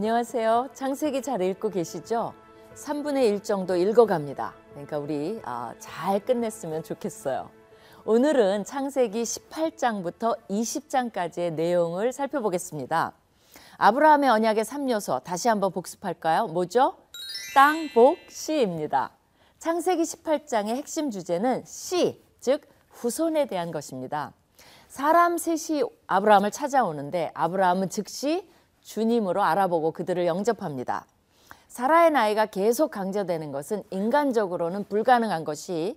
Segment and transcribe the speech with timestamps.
[0.00, 0.70] 안녕하세요.
[0.72, 2.32] 창세기 잘 읽고 계시죠?
[2.74, 4.54] 3분의 1 정도 읽어갑니다.
[4.70, 7.50] 그러니까 우리 아, 잘 끝냈으면 좋겠어요.
[8.06, 13.12] 오늘은 창세기 18장부터 20장까지의 내용을 살펴보겠습니다.
[13.76, 16.46] 아브라함의 언약의 3요소 다시 한번 복습할까요?
[16.46, 16.96] 뭐죠?
[17.54, 19.10] 땅, 복, 씨입니다.
[19.58, 24.32] 창세기 18장의 핵심 주제는 씨, 즉 후손에 대한 것입니다.
[24.88, 28.48] 사람 셋이 아브라함을 찾아오는데 아브라함은 즉시
[28.90, 31.06] 주님으로 알아보고 그들을 영접합니다.
[31.68, 35.96] 사라의 나이가 계속 강조되는 것은 인간적으로는 불가능한 것이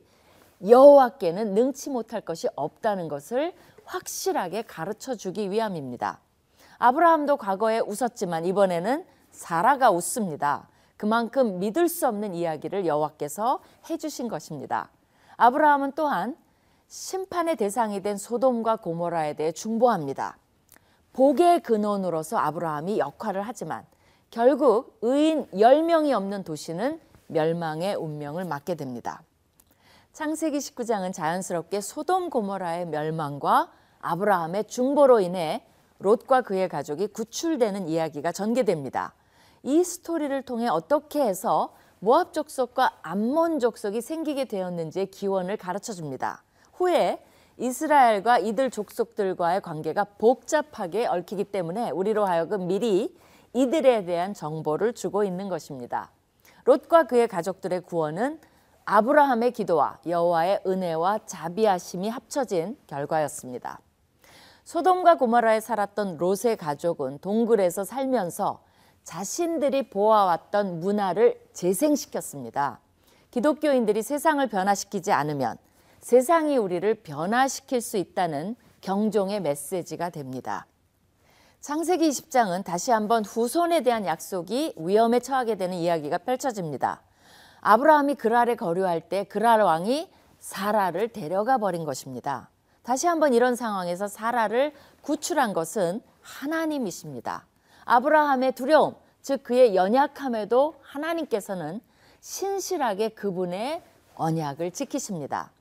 [0.67, 3.53] 여호와께는 능치 못할 것이 없다는 것을
[3.85, 6.19] 확실하게 가르쳐 주기 위함입니다.
[6.77, 10.67] 아브라함도 과거에 웃었지만 이번에는 사라가 웃습니다.
[10.95, 14.91] 그만큼 믿을 수 없는 이야기를 여호와께서 해주신 것입니다.
[15.37, 16.37] 아브라함은 또한
[16.87, 20.37] 심판의 대상이 된 소돔과 고모라에 대해 중보합니다.
[21.13, 23.85] 복의 근원으로서 아브라함이 역할을 하지만
[24.31, 29.21] 결국 의인 10명이 없는 도시는 멸망의 운명을 맞게 됩니다.
[30.11, 35.63] 창세기 19장은 자연스럽게 소돔 고모라의 멸망과 아브라함의 중보로 인해
[35.99, 39.13] 롯과 그의 가족이 구출되는 이야기가 전개됩니다.
[39.61, 46.43] 이 스토리를 통해 어떻게 해서 모압 족속과 암몬 족속이 생기게 되었는지의 기원을 가르쳐 줍니다.
[46.73, 47.23] 후에
[47.57, 53.15] 이스라엘과 이들 족속들과의 관계가 복잡하게 얽히기 때문에 우리로 하여금 미리
[53.53, 56.11] 이들에 대한 정보를 주고 있는 것입니다.
[56.65, 58.39] 롯과 그의 가족들의 구원은
[58.85, 63.79] 아브라함의 기도와 여호와의 은혜와 자비하심이 합쳐진 결과였습니다.
[64.63, 68.61] 소돔과 고모라에 살았던 롯의 가족은 동굴에서 살면서
[69.03, 72.79] 자신들이 보아왔던 문화를 재생시켰습니다.
[73.31, 75.57] 기독교인들이 세상을 변화시키지 않으면
[76.03, 80.67] 세상이 우리를 변화시킬 수 있다는 경종의 메시지가 됩니다.
[81.61, 87.01] 창세기 20장은 다시 한번 후손에 대한 약속이 위험에 처하게 되는 이야기가 펼쳐집니다.
[87.61, 92.49] 아브라함이 그랄에 거류할 때 그랄 왕이 사라를 데려가 버린 것입니다.
[92.81, 97.47] 다시 한번 이런 상황에서 사라를 구출한 것은 하나님이십니다.
[97.85, 101.79] 아브라함의 두려움, 즉 그의 연약함에도 하나님께서는
[102.19, 103.81] 신실하게 그분의
[104.15, 105.51] 언약을 지키십니다.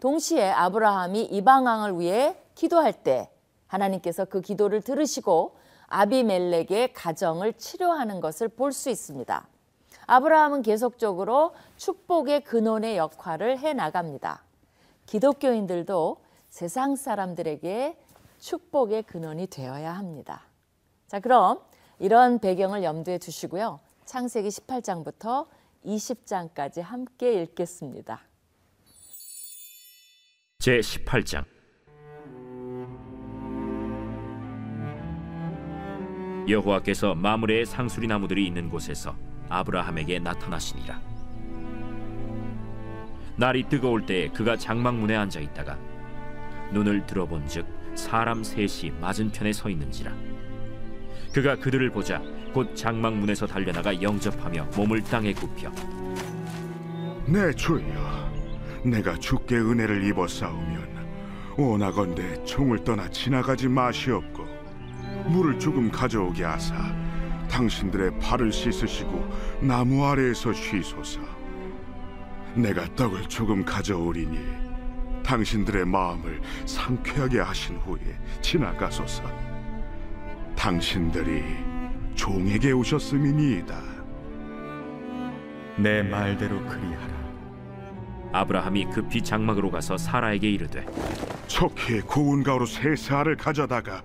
[0.00, 3.30] 동시에 아브라함이 이방왕을 위해 기도할 때
[3.66, 5.56] 하나님께서 그 기도를 들으시고
[5.88, 9.46] 아비멜렉의 가정을 치료하는 것을 볼 수 있습니다.
[10.06, 14.42] 아브라함은 계속적으로 축복의 근원의 역할을 해 나갑니다.
[15.06, 16.16] 기독교인들도
[16.48, 17.96] 세상 사람들에게
[18.38, 20.42] 축복의 근원이 되어야 합니다.
[21.06, 21.60] 자, 그럼
[21.98, 23.80] 이런 배경을 염두에 두시고요.
[24.04, 25.46] 창세기 18장부터
[25.84, 28.29] 20장까지 함께 읽겠습니다.
[30.60, 31.42] 제 18장.
[36.46, 39.16] 여호와께서 마므레의 상수리 나무들이 있는 곳에서
[39.48, 41.00] 아브라함에게 나타나시니라.
[43.36, 45.78] 날이 뜨거울 때 그가 장막문에 앉아 있다가
[46.72, 50.12] 눈을 들어본즉 사람 셋이 맞은편에 서 있는지라.
[51.32, 52.20] 그가 그들을 보자
[52.52, 55.72] 곧 장막문에서 달려나가 영접하며 몸을 땅에 굽혀.
[57.24, 58.19] 내 주여
[58.84, 60.90] 내가 주께 은혜를 입어 싸우면
[61.56, 64.46] 원하건대 총을 떠나 지나가지 마시옵고
[65.26, 66.74] 물을 조금 가져오게 하사
[67.50, 69.28] 당신들의 발을 씻으시고
[69.60, 71.20] 나무 아래에서 쉬소서.
[72.54, 74.38] 내가 떡을 조금 가져오리니
[75.24, 78.00] 당신들의 마음을 상쾌하게 하신 후에
[78.40, 79.24] 지나가소서.
[80.56, 81.42] 당신들이
[82.14, 83.80] 종에게 오셨음이니이다.
[85.76, 87.19] 내 말대로 그리하라
[88.32, 90.86] 아브라함이 급히 장막으로 가서 사라에게 이르되
[91.46, 94.02] 척히 고운 가루 세 알을 가져다가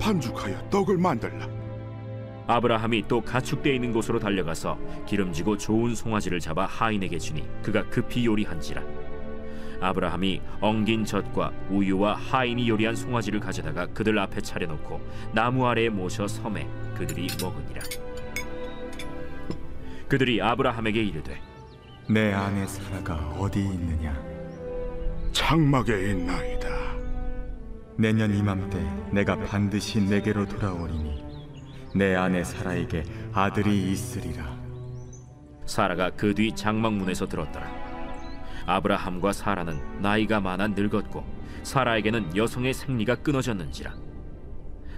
[0.00, 1.46] 반죽하여 떡을 만들라.
[2.48, 8.82] 아브라함이 또 가축대 있는 곳으로 달려가서 기름지고 좋은 송아지를 잡아 하인에게 주니 그가 급히 요리한지라.
[9.80, 15.00] 아브라함이 엉긴 젖과 우유와 하인이 요리한 송아지를 가져다가 그들 앞에 차려놓고
[15.32, 17.80] 나무 아래에 모셔 섬에 그들이 먹으니라.
[20.08, 21.40] 그들이 아브라함에게 이르되
[22.08, 24.20] 내 아내 사라가 어디 있느냐?
[25.32, 26.68] 장막에 있나이다.
[27.96, 28.78] 내년 이맘때
[29.12, 31.24] 내가 반드시 내게로 돌아오리니
[31.94, 34.56] 내 아내 사라에게 아들이 있으리라.
[35.64, 37.70] 사라가 그 뒤 장막문에서 들었더라.
[38.66, 41.24] 아브라함과 사라는 나이가 많아 늙었고
[41.62, 43.94] 사라에게는 여성의 생리가 끊어졌는지라.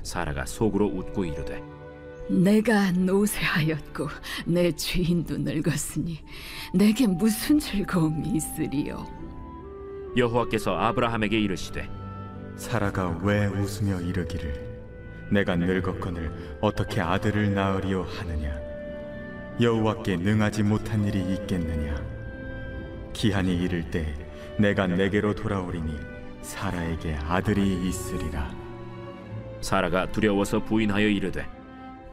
[0.03, 1.63] 사라가 속으로 웃고 이르되
[2.29, 4.09] 내가 노쇠하였고
[4.47, 6.21] 내 주인도 늙었으니
[6.73, 9.07] 내게 무슨 즐거움이 있으리요?
[10.17, 11.89] 여호와께서 아브라함에게 이르시되
[12.57, 14.75] 사라가 왜 웃으며 이르기를?
[15.31, 18.55] 내가 늙었거늘 어떻게 아들을 낳으리요 하느냐?
[19.61, 22.03] 여호와께 능하지 못한 일이 있겠느냐?
[23.13, 24.15] 기한이 이를 때
[24.59, 25.95] 내가 내게로 돌아오리니
[26.43, 28.51] 사라에게 아들이 있으리라.
[29.61, 31.47] 사라가 두려워서 부인하여 이르되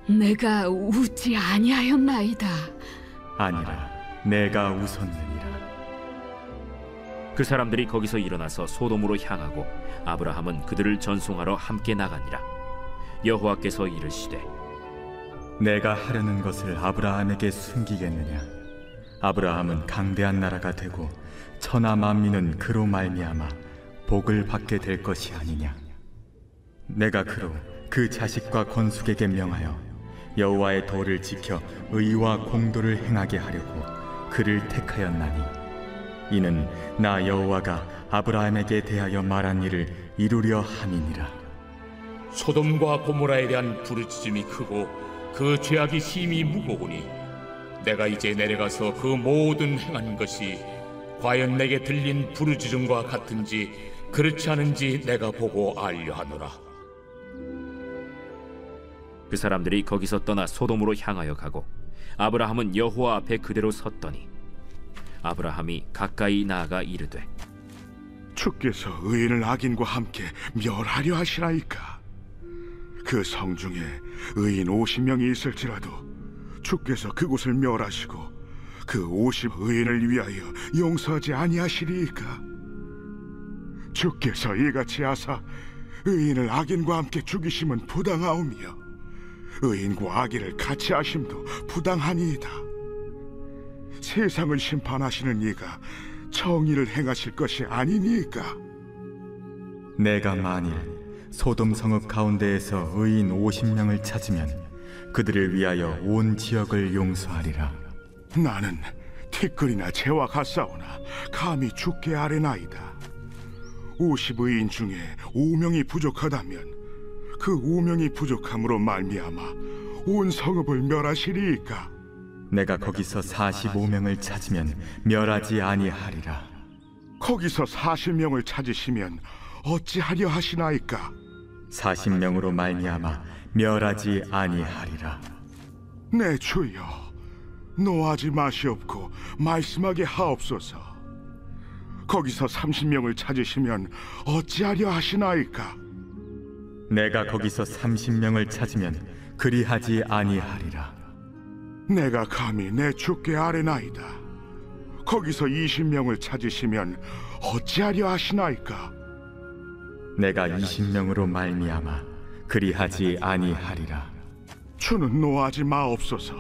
[0.07, 2.47] 내가 웃지 아니하였나이다.
[3.37, 3.89] 아니라
[4.25, 5.41] 내가 웃었느니라.
[7.35, 9.65] 그 사람들이 거기서 일어나서 소돔으로 향하고
[10.05, 12.41] 아브라함은 그들을 전송하러 함께 나가니라.
[13.25, 14.41] 여호와께서 이르시되
[15.59, 18.41] 내가 하려는 것을 아브라함에게 숨기겠느냐?
[19.21, 21.07] 아브라함은 강대한 나라가 되고
[21.59, 23.47] 천하 만민은 그로 말미암아
[24.07, 25.75] 복을 받게 될 것이 아니냐?
[26.87, 27.53] 내가 그로
[27.89, 29.90] 그 자식과 건숙에게 명하여
[30.37, 31.61] 여호와의 도를 지켜
[31.91, 33.83] 의와 공도를 행하게 하려고
[34.29, 35.43] 그를 택하였나니
[36.31, 36.67] 이는
[36.97, 39.87] 나 여호와가 아브라함에게 대하여 말한 일을
[40.17, 41.27] 이루려 함이니라.
[42.31, 44.87] 소돔과 고모라에 대한 부르짖음이 크고
[45.33, 47.03] 그 죄악이 심히 무거우니
[47.83, 50.59] 내가 이제 내려가서 그 모든 행한 것이
[51.21, 56.70] 과연 내게 들린 부르짖음과 같은지 그렇지 않은지 내가 보고 알려 하노라
[59.31, 61.65] 그 사람들이 거기서 떠나 소돔으로 향하여 가고
[62.17, 64.27] 아브라함은 여호와 앞에 그대로 섰더니
[65.23, 67.25] 아브라함이 가까이 나아가 이르되
[68.35, 72.01] 주께서 의인을 악인과 함께 멸하려 하시나이까?
[73.05, 73.81] 그 성 중에
[74.35, 75.89] 의인 50명이 있을지라도
[76.61, 78.31] 주께서 그곳을 멸하시고
[78.85, 80.43] 그50 의인을 위하여
[80.77, 82.41] 용서하지 아니하시리이까?
[83.93, 85.41] 주께서 이같이 하사
[86.03, 88.80] 의인을 악인과 함께 죽이심은 부당하오며
[89.61, 92.49] 의인과 악인을 같이 하심도 부당하니이다.
[94.01, 95.79] 세상을 심판하시는 이가
[96.31, 98.41] 정의를 행하실 것이 아니니까.
[99.97, 100.73] 내가 만일
[101.29, 104.49] 소돔 성읍 가운데에서 의인 50명을 찾으면
[105.13, 107.73] 그들을 위하여 온 지역을 용서하리라.
[108.37, 108.77] 나는
[109.29, 110.99] 티끌이나 재와 같사오나
[111.31, 112.91] 감히 죽게 아뢰나이다.
[113.99, 114.97] 50의인 중에
[115.33, 116.80] 5명이 부족하다면
[117.41, 119.41] 그 5명이 부족함으로 말미암아
[120.05, 121.89] 온 성읍을 멸하시리이까?
[122.51, 126.47] 내가 거기서 45명을 찾으면 멸하지 아니하리라.
[127.19, 129.19] 거기서 40명을 찾으시면
[129.63, 131.11] 어찌하려 하시나이까?
[131.71, 133.23] 40명으로 말미암아
[133.53, 135.19] 멸하지 아니하리라.
[136.13, 136.83] 내 주여
[137.75, 139.09] 노하지 마시옵고
[139.39, 140.77] 말씀하게 하옵소서.
[142.05, 143.89] 거기서 30명을 찾으시면
[144.25, 145.80] 어찌하려 하시나이까
[146.91, 148.93] 내가 거기서 30명을 찾으면
[149.37, 150.93] 그리하지 아니하리라.
[151.89, 154.03] 내가 감히 내 주께 아뢰나이다.
[155.05, 156.97] 거기서 20명을 찾으시면
[157.41, 158.91] 어찌하려 하시나이까?
[160.17, 162.03] 내가 20명으로 말미암아
[162.49, 164.11] 그리하지 아니하리라.
[164.77, 166.35] 주는 노하지 마옵소서.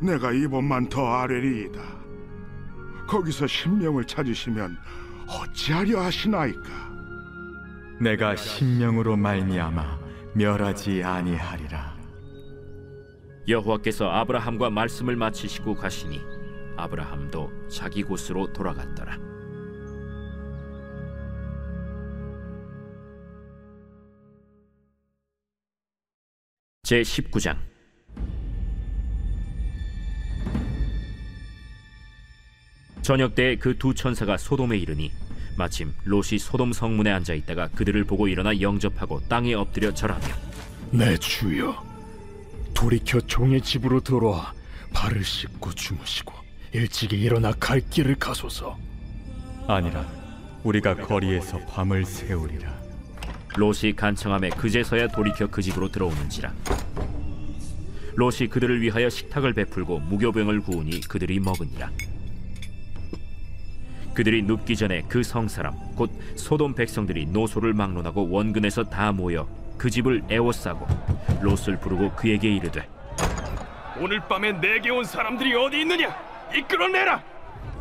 [0.00, 1.80] 내가 이번만 더 아뢰리이다.
[3.08, 4.78] 거기서 10명을 찾으시면
[5.26, 6.91] 어찌하려 하시나이까
[8.02, 10.00] 내가 신명으로 말미암아
[10.34, 11.96] 멸하지 아니하리라.
[13.46, 16.20] 여호와께서 아브라함과 말씀을 마치시고 가시니
[16.76, 19.18] 아브라함도 자기 곳으로 돌아갔더라.
[26.82, 27.56] 제 19장.
[33.02, 35.10] 저녁 때 그 두 천사가 소돔에 이르니
[35.62, 40.26] 마침 롯이 소돔 성문에 앉아 있다가 그들을 보고 일어나 영접하고 땅에 엎드려 절하며
[40.90, 41.80] 내 주여
[42.74, 44.52] 돌이켜 종의 집으로 돌아와
[44.92, 46.34] 발을 씻고 주무시고
[46.72, 48.76] 일찍이 일어나 갈 길을 가소서.
[49.68, 50.04] 아니라
[50.64, 52.74] 우리가 거리에서 밤을 새우리라.
[53.54, 56.52] 롯이 간청함에 그제서야 돌이켜 그 집으로 들어오는지라.
[58.16, 61.90] 롯이 그들을 위하여 식탁을 베풀고 무교병을 구우니 그들이 먹으니라
[64.14, 69.46] 그들이 눕기 전에 그 성 사람 곧 소돔 백성들이 노소를 막론하고 원근에서 다 모여
[69.78, 70.86] 그 집을 애워싸고
[71.40, 72.86] 롯을 부르고 그에게 이르되
[73.98, 76.14] 오늘 밤에 내게 온 사람들이 어디 있느냐?
[76.54, 77.22] 이끌어내라!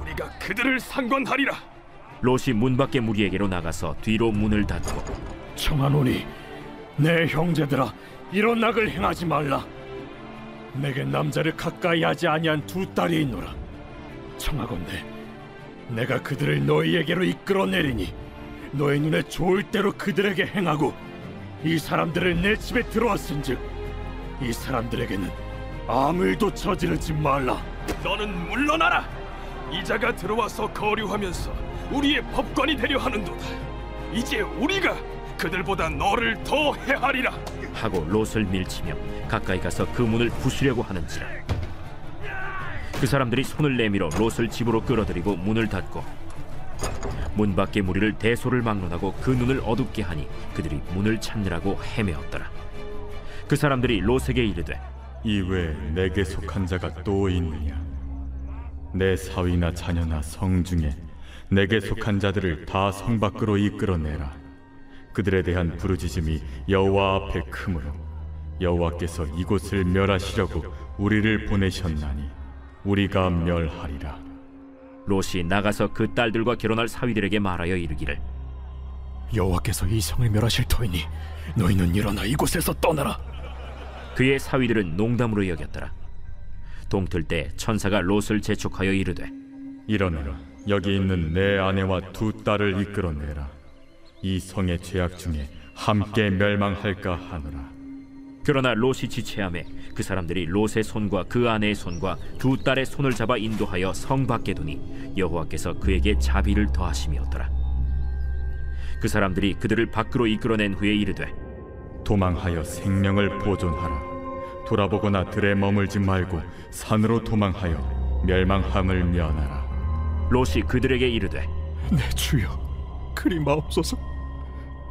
[0.01, 1.53] 우리가 그들을 상관하리라!
[2.21, 5.03] 롯이 문 밖에 무리에게로 나가서 뒤로 문을 닫고
[5.55, 6.25] 청하노니
[6.97, 7.91] 내 형제들아
[8.31, 9.65] 이런 낙을 행하지 말라!
[10.75, 13.53] 내게 남자를 가까이 하지 아니한 두 딸이 있노라!
[14.37, 15.03] 청하건대
[15.91, 18.13] 내가 그들을 너희에게로 이끌어내리니
[18.71, 20.93] 너희 눈에 좋을 대로 그들에게 행하고
[21.63, 23.59] 이 사람들을 내 집에 들어왔은즉
[24.41, 25.29] 이 사람들에게는
[25.87, 27.61] 아무 일도 저지르지 말라.
[28.03, 29.07] 너는 물러나라.
[29.71, 31.53] 이자가 들어와서 거류하면서
[31.91, 33.45] 우리의 법관이 되려 하는도다.
[34.13, 34.95] 이제 우리가
[35.37, 37.33] 그들보다 너를 더 해하리라.
[37.73, 38.95] 하고 롯을 밀치며
[39.27, 41.27] 가까이 가서 그 문을 부수려고 하는지라
[43.01, 46.03] 그 사람들이 손을 내밀어 롯을 집으로 끌어들이고 문을 닫고
[47.33, 52.47] 문 밖의 무리를 대소를 막론하고 그 눈을 어둡게 하니 그들이 문을 찾느라고 헤매었더라
[53.47, 54.79] 그 사람들이 롯에게 이르되
[55.23, 57.83] 이외에 내게 속한 자가 또 있느냐?
[58.93, 60.95] 내 사위나 자녀나 성 중에
[61.49, 64.31] 내게 속한 자들을 다 성 밖으로 이끌어내라.
[65.13, 67.91] 그들에 대한 부르짖음이 여호와 앞에 크므로
[68.61, 70.63] 여호와께서 이곳을 멸하시려고
[70.97, 72.40] 우리를 보내셨나니
[72.83, 74.19] 우리가 멸하리라.
[75.05, 78.19] 롯이 나가서 그 딸들과 결혼할 사위들에게 말하여 이르기를
[79.35, 81.03] 여호와께서 이 성을 멸하실 터이니
[81.55, 83.19] 너희는 일어나 이곳에서 떠나라.
[84.15, 85.91] 그의 사위들은 농담으로 여겼더라
[86.89, 89.29] 동틀 때 천사가 롯을 재촉하여 이르되
[89.87, 90.37] 일어나라.
[90.67, 93.49] 여기 있는 내 아내와 두 딸을 이끌어내라.
[94.21, 97.70] 이 성의 죄악 중에 함께 멸망할까 하노라.
[98.43, 103.93] 그러나 롯이 지체함에 그 사람들이 롯의 손과 그 아내의 손과 두 딸의 손을 잡아 인도하여
[103.93, 107.49] 성 밖에 두니 여호와께서 그에게 자비를 더하심이었더라.
[108.99, 111.33] 그 사람들이 그들을 밖으로 이끌어낸 후에 이르되
[112.03, 114.11] 도망하여 생명을 보존하라.
[114.67, 120.27] 돌아보거나 들에 머물지 말고 산으로 도망하여 멸망함을 면하라.
[120.29, 121.47] 롯이 그들에게 이르되
[121.91, 123.97] 내 주여, 그리 마옵소서.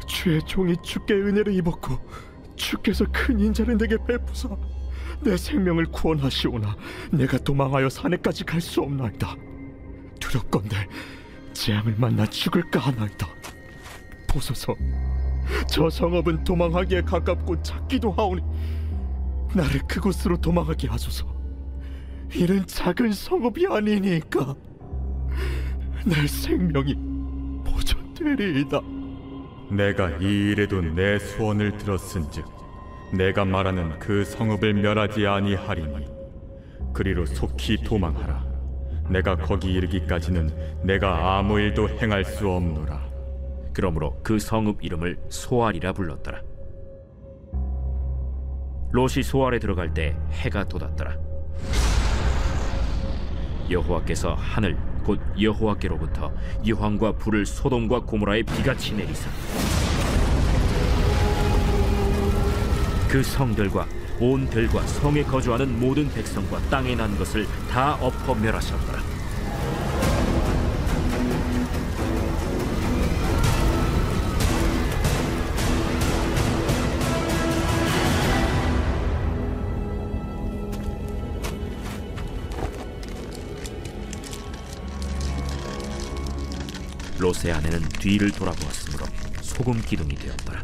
[0.07, 1.99] 주의 종이 주께 은혜를 입었고
[2.61, 4.49] 주께서 큰 인자를 내게 베푸사
[5.23, 6.77] 내 생명을 구원하시오나
[7.13, 9.35] 내가 도망하여 산에까지 갈 수 없나이다.
[10.21, 10.77] 두렵건대
[11.55, 13.27] 재앙을 만나 죽을까 하나이다.
[14.29, 14.75] 보소서,
[15.69, 18.43] 저 성읍은 도망하기에 가깝고 작기도 하오니
[19.55, 21.27] 나를 그곳으로 도망하게 하소서.
[22.35, 24.55] 이는 작은 성읍이 아니니까
[26.05, 26.95] 내 생명이
[27.65, 29.00] 보존되리이다.
[29.71, 32.45] 내가 이 일에도 내 소원을 들었은즉
[33.13, 36.07] 내가 말하는 그 성읍을 멸하지 아니하리니
[36.93, 38.45] 그리로 속히 도망하라.
[39.09, 43.01] 내가 거기 이르기까지는 내가 아무 일도 행할 수 없노라.
[43.73, 46.43] 그러므로 그 성읍 이름을 소알이라 불렀더라.
[48.93, 51.17] 롯이 소알에 들어갈 때 해가 돋았더라.
[53.71, 54.77] 여호와께서 하늘
[55.11, 56.31] 곧 여호와께로부터
[56.65, 59.29] 유황과 불을 소돔과 고모라에 비같이 내리사
[63.09, 63.89] 그 성들과
[64.21, 69.20] 온 들과 성에 거주하는 모든 백성과 땅에 난 것을 다 엎어 멸하셨더라.
[87.31, 89.07] 롯의 아내는 뒤를 돌아보았으므로
[89.41, 90.63] 소금 기둥이 되었더라.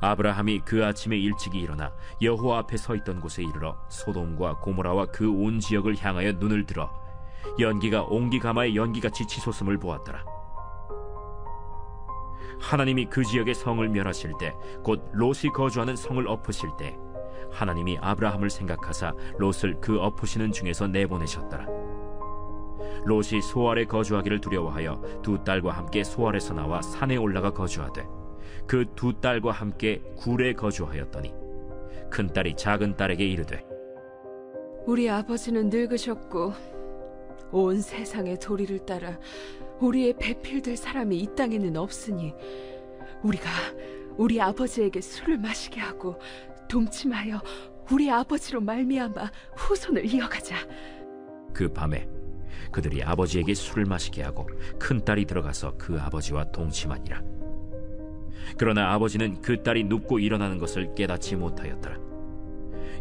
[0.00, 5.58] 아브라함이 그 아침에 일찍이 일어나 여호와 앞에 서 있던 곳에 이르러 소돔과 고모라와 그 온
[5.58, 6.90] 지역을 향하여 눈을 들어
[7.58, 10.24] 연기가 옹기 가마의 연기같이 치솟음을 보았더라.
[12.60, 16.96] 하나님이 그 지역의 성을 멸하실 때 곧 롯이 거주하는 성을 엎으실 때
[17.50, 21.66] 하나님이 아브라함을 생각하사 롯을 그 엎으시는 중에서 내보내셨더라.
[23.04, 28.06] 롯이 소알에 거주하기를 두려워하여 두 딸과 함께 소알에서 나와 산에 올라가 거주하되
[28.66, 31.32] 그 두 딸과 함께 굴에 거주하였더니
[32.10, 33.64] 큰 딸이 작은 딸에게 이르되
[34.86, 36.52] 우리 아버지는 늙으셨고
[37.52, 39.18] 온 세상의 도리를 따라
[39.80, 42.34] 우리의 배필될 사람이 이 땅에는 없으니
[43.22, 43.48] 우리가
[44.16, 46.18] 우리 아버지에게 술을 마시게 하고
[46.68, 47.42] 동침하여
[47.90, 50.56] 우리 아버지로 말미암아 후손을 이어가자.
[51.52, 52.08] 그 밤에
[52.72, 57.22] 그들이 아버지에게 술을 마시게 하고 큰 딸이 들어가서 그 아버지와 동침하니라.
[58.58, 61.98] 그러나 아버지는 그 딸이 눕고 일어나는 것을 깨닫지 못하였더라.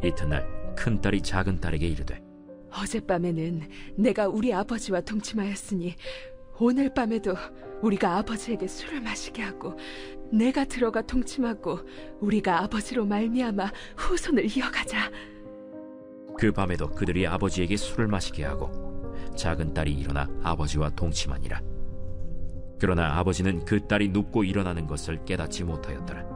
[0.03, 2.21] 이튿날 큰 딸이 작은 딸에게 이르되
[2.71, 3.61] 어젯밤에는
[3.95, 5.95] 내가 우리 아버지와 동침하였으니
[6.59, 7.35] 오늘 밤에도
[7.81, 9.77] 우리가 아버지에게 술을 마시게 하고
[10.31, 11.79] 내가 들어가 동침하고
[12.19, 15.11] 우리가 아버지로 말미암아 후손을 이어가자.
[16.37, 18.69] 그 밤에도 그들이 아버지에게 술을 마시게 하고
[19.35, 21.61] 작은 딸이 일어나 아버지와 동침하니라.
[22.79, 26.35] 그러나 아버지는 그 딸이 눕고 일어나는 것을 깨닫지 못하였더라.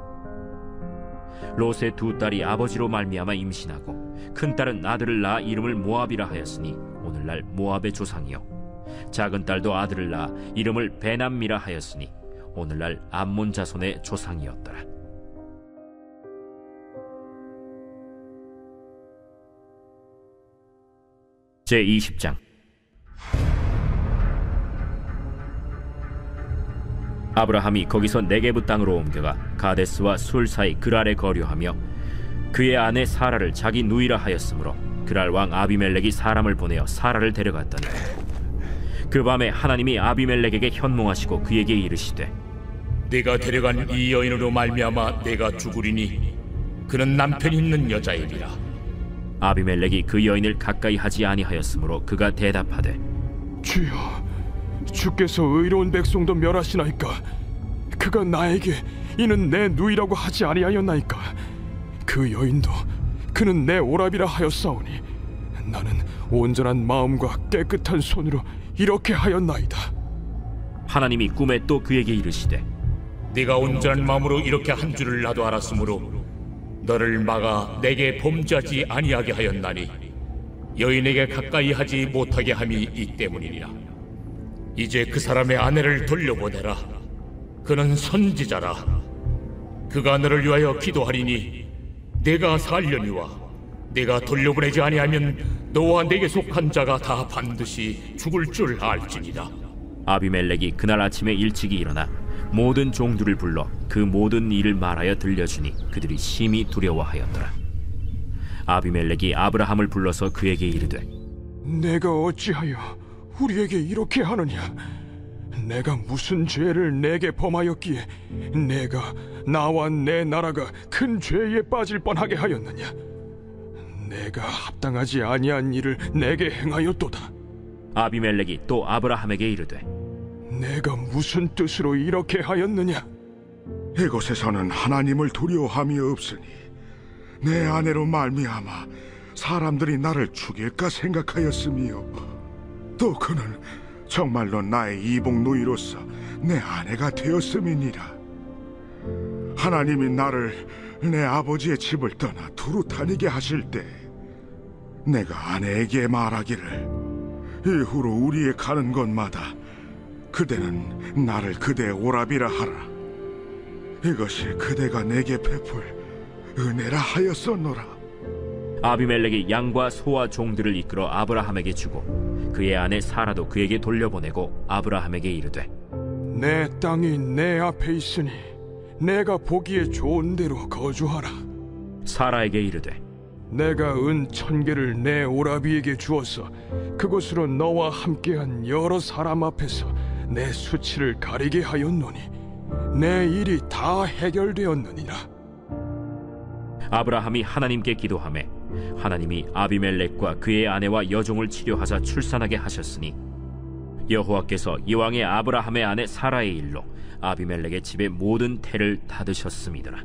[1.57, 7.91] 롯의 두 딸이 아버지로 말미암아 임신하고 큰 딸은 아들을 낳아 이름을 모압이라 하였으니 오늘날 모압의
[7.93, 12.09] 조상이요 작은 딸도 아들을 낳아 이름을 베남미라 하였으니
[12.59, 14.83] 오늘날 암몬 자손의 조상이었더라.
[21.65, 22.35] 제 20장
[27.35, 31.75] 아브라함이 거기서 네게부 땅으로 옮겨가 가데스와 술 사이 그랄에 거류하며
[32.51, 34.75] 그의 아내 사라를 자기 누이라 하였으므로
[35.05, 37.85] 그랄 왕 아비멜렉이 사람을 보내어 사라를 데려갔더니
[39.09, 42.38] 그 밤에 하나님이 아비멜렉에게 현몽하시고 그에게 이르시되
[43.09, 46.37] 네가 데려간 이 여인으로 말미암아 내가 죽으리니
[46.87, 48.49] 그는 남편 있는 여자이니라
[49.39, 52.99] 아비멜렉이 그 여인을 가까이 하지 아니하였으므로 그가 대답하되
[53.63, 53.93] 주여,
[54.91, 57.09] 주께서 의로운 백성도 멸하시나이까?
[57.97, 58.73] 그가 나에게
[59.17, 61.17] 이는 내 누이라고 하지 아니하였나이까?
[62.05, 62.69] 그 여인도
[63.33, 65.01] 그는 내 오랍이라 하였사오니
[65.65, 65.91] 나는
[66.29, 68.41] 온전한 마음과 깨끗한 손으로
[68.77, 69.77] 이렇게 하였나이다.
[70.87, 72.63] 하나님이 꿈에 또 그에게 이르시되
[73.33, 76.19] 네가 온전한 마음으로 이렇게 한 줄을 나도 알았으므로
[76.83, 79.89] 너를 막아 내게 범죄하지 아니하게 하였나니
[80.79, 83.69] 여인에게 가까이 하지 못하게 함이 이 때문이니라.
[84.75, 86.77] 이제 그 사람의 아내를 돌려보내라.
[87.63, 89.01] 그는 선지자라.
[89.91, 91.67] 그가 너를 위하여 기도하리니
[92.23, 93.29] 내가 살려니와
[93.93, 95.37] 내가 돌려보내지 아니하면
[95.73, 99.49] 너와 내게 속한 자가 다 반드시 죽을 줄 알지니라.
[100.05, 102.09] 아비멜렉이 그날 아침에 일찍이 일어나
[102.51, 107.53] 모든 종들을 불러 그 모든 일을 말하여 들려주니 그들이 심히 두려워하였더라.
[108.65, 111.03] 아비멜렉이 아브라함을 불러서 그에게 이르되
[111.63, 112.77] 내가 어찌하여
[113.39, 114.75] 우리에게 이렇게 하느냐?
[115.65, 118.07] 내가 무슨 죄를 내게 범하였기에
[118.67, 119.13] 내가
[119.45, 122.93] 나와 내 나라가 큰 죄에 빠질 뻔하게 하였느냐?
[124.09, 127.31] 내가 합당하지 아니한 일을 내게 행하였도다.
[127.95, 129.81] 아비멜렉이 또 아브라함에게 이르되
[130.49, 133.05] 내가 무슨 뜻으로 이렇게 하였느냐?
[133.97, 136.41] 이곳에서는 하나님을 두려워함이 없으니
[137.43, 138.87] 내 아내로 말미암아
[139.35, 142.03] 사람들이 나를 죽일까 생각하였으며
[142.97, 143.59] 또 그는
[144.07, 145.99] 정말로 나의 이복 누이로서
[146.41, 148.19] 내 아내가 되었음이니라
[149.55, 150.67] 하나님이 나를
[151.01, 153.85] 내 아버지의 집을 떠나 두루 다니게 하실 때
[155.05, 156.89] 내가 아내에게 말하기를
[157.65, 159.53] 이후로 우리의 가는 곳마다
[160.31, 162.71] 그대는 나를 그대의 오랍이라 하라
[164.03, 165.83] 이것이 그대가 내게 베풀
[166.57, 167.99] 은혜라 하였었노라.
[168.81, 175.69] 아비멜렉이 양과 소와 종들을 이끌어 아브라함에게 주고 그의 아내 사라도 그에게 돌려보내고 아브라함에게 이르되
[176.39, 178.31] 내 땅이 내 앞에 있으니
[178.99, 181.29] 내가 보기에 좋은 대로 거주하라.
[182.05, 183.01] 사라에게 이르되
[183.49, 186.49] 내가 은 천 개를 내 오라비에게 주어서
[186.97, 189.87] 그것으로 너와 함께한 여러 사람 앞에서
[190.29, 192.19] 내 수치를 가리게 하였노니
[192.99, 195.15] 내 일이 다 해결되었느니라.
[196.91, 198.47] 아브라함이 하나님께 기도하매
[198.97, 203.15] 하나님이 아비멜렉과 그의 아내와 여종을 치료하사 출산하게 하셨으니
[204.09, 206.83] 여호와께서 이왕의 아브라함의 아내 사라의 일로
[207.21, 210.03] 아비멜렉의 집의 모든 태를 닫으셨음이더라.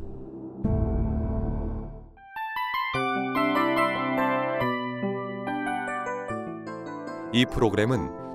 [7.32, 8.23] 이 프로그램은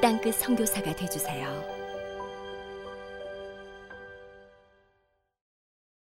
[0.00, 1.79] 땅끝 선교사가 되주세요.